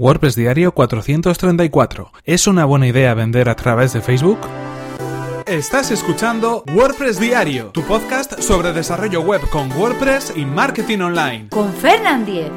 [0.00, 2.10] WordPress Diario 434.
[2.24, 4.38] ¿Es una buena idea vender a través de Facebook?
[5.46, 11.48] Estás escuchando WordPress Diario, tu podcast sobre desarrollo web con WordPress y marketing online.
[11.50, 12.50] Con Fernand Diez.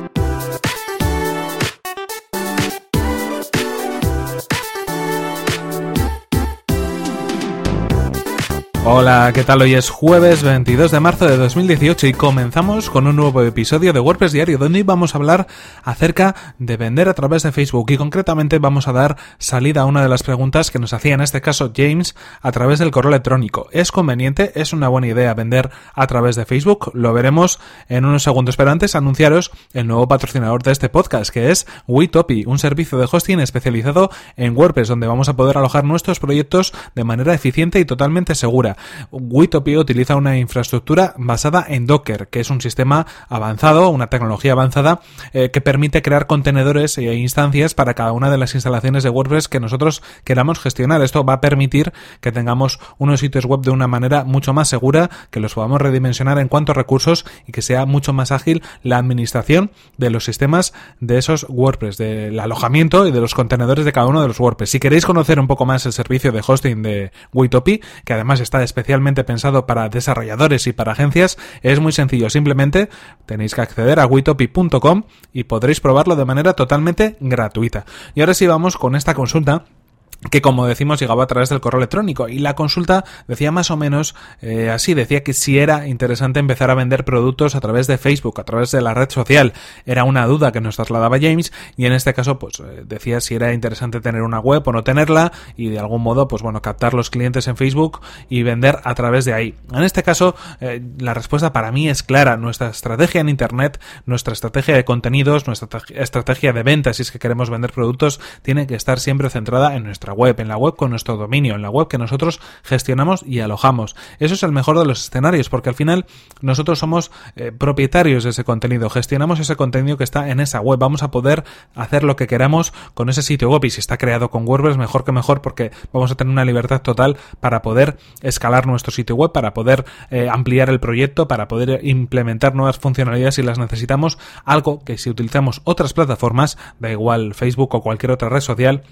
[8.85, 9.61] Hola, ¿qué tal?
[9.61, 14.01] Hoy es jueves 22 de marzo de 2018 y comenzamos con un nuevo episodio de
[14.01, 15.47] WordPress Diario donde vamos a hablar
[15.85, 20.03] acerca de vender a través de Facebook y concretamente vamos a dar salida a una
[20.03, 23.69] de las preguntas que nos hacía en este caso James a través del correo electrónico.
[23.71, 24.51] ¿Es conveniente?
[24.55, 26.91] ¿Es una buena idea vender a través de Facebook?
[26.93, 31.51] Lo veremos en unos segundos, pero antes anunciaros el nuevo patrocinador de este podcast que
[31.51, 36.19] es Witopi, un servicio de hosting especializado en WordPress donde vamos a poder alojar nuestros
[36.19, 38.72] proyectos de manera eficiente y totalmente segura.
[39.11, 45.01] Witopia utiliza una infraestructura basada en Docker, que es un sistema avanzado, una tecnología avanzada
[45.33, 49.47] eh, que permite crear contenedores e instancias para cada una de las instalaciones de WordPress
[49.47, 51.01] que nosotros queramos gestionar.
[51.01, 55.09] Esto va a permitir que tengamos unos sitios web de una manera mucho más segura,
[55.29, 58.97] que los podamos redimensionar en cuanto a recursos y que sea mucho más ágil la
[58.97, 64.07] administración de los sistemas de esos WordPress, del alojamiento y de los contenedores de cada
[64.07, 64.71] uno de los WordPress.
[64.71, 68.62] Si queréis conocer un poco más el servicio de hosting de Witopi, que además está
[68.63, 72.29] especialmente pensado para desarrolladores y para agencias, es muy sencillo.
[72.29, 72.89] Simplemente
[73.25, 77.85] tenéis que acceder a witopi.com y podréis probarlo de manera totalmente gratuita.
[78.15, 79.65] Y ahora sí vamos con esta consulta
[80.29, 82.27] que como decimos llegaba a través del correo electrónico.
[82.29, 86.69] Y la consulta decía más o menos eh, así, decía que si era interesante empezar
[86.69, 89.53] a vender productos a través de Facebook, a través de la red social,
[89.85, 93.35] era una duda que nos trasladaba James y en este caso pues eh, decía si
[93.35, 96.93] era interesante tener una web o no tenerla y de algún modo pues bueno captar
[96.93, 99.55] los clientes en Facebook y vender a través de ahí.
[99.73, 104.33] En este caso eh, la respuesta para mí es clara, nuestra estrategia en Internet, nuestra
[104.33, 108.75] estrategia de contenidos, nuestra estrategia de ventas si es que queremos vender productos tiene que
[108.75, 111.87] estar siempre centrada en nuestra web, en la web con nuestro dominio, en la web
[111.87, 113.95] que nosotros gestionamos y alojamos.
[114.19, 116.05] Eso es el mejor de los escenarios, porque al final
[116.41, 120.79] nosotros somos eh, propietarios de ese contenido, gestionamos ese contenido que está en esa web,
[120.79, 121.43] vamos a poder
[121.75, 125.03] hacer lo que queramos con ese sitio web y si está creado con WordPress mejor
[125.03, 129.31] que mejor porque vamos a tener una libertad total para poder escalar nuestro sitio web,
[129.31, 134.83] para poder eh, ampliar el proyecto, para poder implementar nuevas funcionalidades si las necesitamos, algo
[134.83, 138.83] que si utilizamos otras plataformas, da igual Facebook o cualquier otra red social,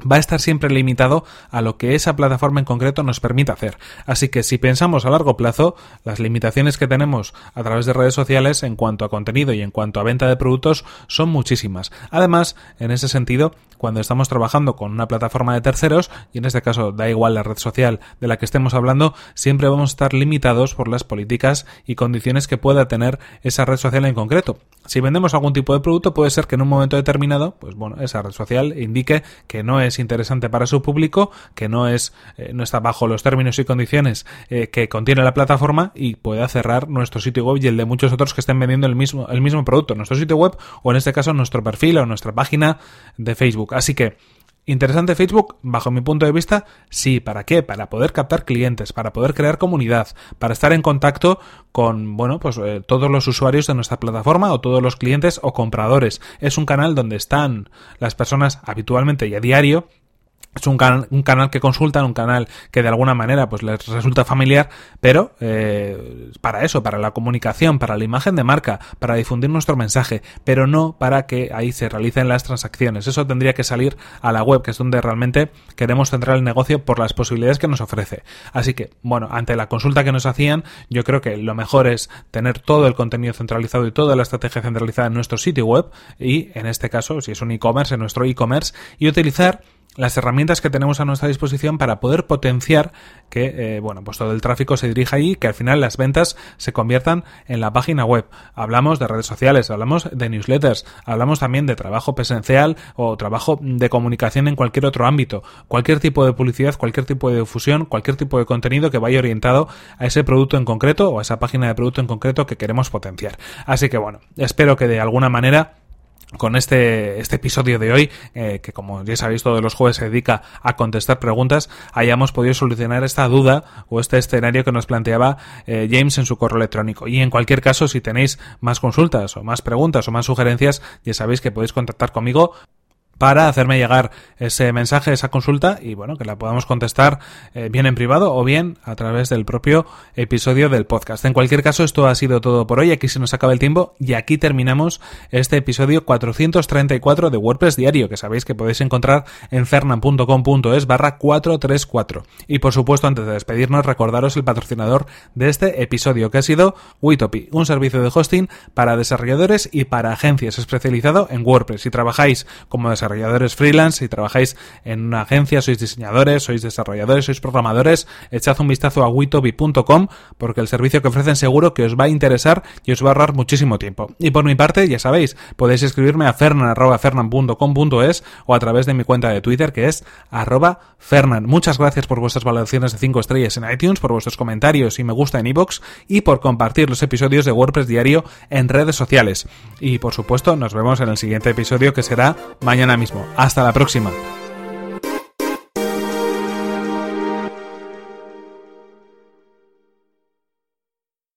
[0.00, 3.78] va a estar siempre limitado a lo que esa plataforma en concreto nos permite hacer.
[4.04, 8.14] Así que si pensamos a largo plazo, las limitaciones que tenemos a través de redes
[8.14, 11.92] sociales en cuanto a contenido y en cuanto a venta de productos son muchísimas.
[12.10, 16.62] Además, en ese sentido, cuando estamos trabajando con una plataforma de terceros, y en este
[16.62, 20.14] caso da igual la red social de la que estemos hablando, siempre vamos a estar
[20.14, 24.58] limitados por las políticas y condiciones que pueda tener esa red social en concreto.
[24.86, 27.96] Si vendemos algún tipo de producto, puede ser que en un momento determinado, pues bueno,
[28.00, 32.52] esa red social indique que no es interesante para su público, que no es, eh,
[32.54, 36.88] no está bajo los términos y condiciones eh, que contiene la plataforma y pueda cerrar
[36.88, 39.64] nuestro sitio web y el de muchos otros que estén vendiendo el mismo, el mismo
[39.64, 42.78] producto, nuestro sitio web o en este caso nuestro perfil o nuestra página
[43.16, 43.65] de Facebook.
[43.74, 44.16] Así que
[44.68, 45.58] ¿Interesante Facebook?
[45.62, 47.20] Bajo mi punto de vista, sí.
[47.20, 47.62] ¿Para qué?
[47.62, 50.08] Para poder captar clientes, para poder crear comunidad,
[50.40, 51.38] para estar en contacto
[51.70, 55.52] con, bueno, pues eh, todos los usuarios de nuestra plataforma o todos los clientes o
[55.52, 56.20] compradores.
[56.40, 59.86] Es un canal donde están las personas habitualmente y a diario
[60.56, 64.68] es un, canal que consultan, un canal que de alguna manera pues les resulta familiar,
[65.00, 69.76] pero eh, para eso, para la comunicación, para la imagen de marca, para difundir nuestro
[69.76, 73.06] mensaje, pero no para que ahí se realicen las transacciones.
[73.06, 76.84] Eso tendría que salir a la web, que es donde realmente queremos centrar el negocio
[76.84, 78.22] por las posibilidades que nos ofrece.
[78.52, 82.08] Así que, bueno, ante la consulta que nos hacían, yo creo que lo mejor es
[82.30, 85.86] tener todo el contenido centralizado y toda la estrategia centralizada en nuestro sitio web
[86.18, 89.60] y, en este caso, si es un e-commerce, en nuestro e-commerce, y utilizar
[89.96, 92.92] las herramientas que tenemos a nuestra disposición para poder potenciar
[93.28, 96.36] que eh, bueno pues todo el tráfico se dirija ahí que al final las ventas
[96.56, 98.26] se conviertan en la página web.
[98.54, 103.88] Hablamos de redes sociales hablamos de newsletters hablamos también de trabajo presencial o trabajo de
[103.88, 105.42] comunicación en cualquier otro ámbito.
[105.68, 109.68] Cualquier tipo de publicidad cualquier tipo de difusión cualquier tipo de contenido que vaya orientado
[109.98, 112.90] a ese producto en concreto o a esa página de producto en concreto que queremos
[112.90, 113.38] potenciar.
[113.64, 115.85] Así que bueno espero que de alguna manera
[116.36, 120.08] con este, este episodio de hoy, eh, que como ya sabéis todos los jueves se
[120.08, 125.38] dedica a contestar preguntas, hayamos podido solucionar esta duda o este escenario que nos planteaba
[125.66, 127.06] eh, James en su correo electrónico.
[127.06, 131.14] Y en cualquier caso, si tenéis más consultas o más preguntas o más sugerencias, ya
[131.14, 132.52] sabéis que podéis contactar conmigo
[133.18, 137.18] para hacerme llegar ese mensaje, esa consulta y bueno, que la podamos contestar
[137.54, 141.24] eh, bien en privado o bien a través del propio episodio del podcast.
[141.24, 142.92] En cualquier caso, esto ha sido todo por hoy.
[142.92, 148.08] Aquí se nos acaba el tiempo y aquí terminamos este episodio 434 de WordPress Diario,
[148.08, 152.22] que sabéis que podéis encontrar en fernan.com.es barra 434.
[152.46, 156.74] Y por supuesto, antes de despedirnos, recordaros el patrocinador de este episodio, que ha sido
[157.00, 161.82] Witopi, un servicio de hosting para desarrolladores y para agencias especializado en WordPress.
[161.82, 167.26] Si trabajáis como desarrolladores desarrolladores freelance, si trabajáis en una agencia, sois diseñadores, sois desarrolladores,
[167.26, 170.08] sois programadores, echad un vistazo a witobi.com
[170.38, 173.12] porque el servicio que ofrecen seguro que os va a interesar y os va a
[173.12, 174.10] ahorrar muchísimo tiempo.
[174.18, 179.04] Y por mi parte, ya sabéis, podéis escribirme a fernan.fernan.com.es o a través de mi
[179.04, 181.46] cuenta de Twitter que es arroba fernan.
[181.46, 185.12] Muchas gracias por vuestras valoraciones de 5 estrellas en iTunes, por vuestros comentarios y me
[185.12, 189.46] gusta en iBox y por compartir los episodios de WordPress Diario en redes sociales.
[189.78, 193.26] Y por supuesto, nos vemos en el siguiente episodio que será mañana mismo.
[193.36, 194.10] Hasta la próxima.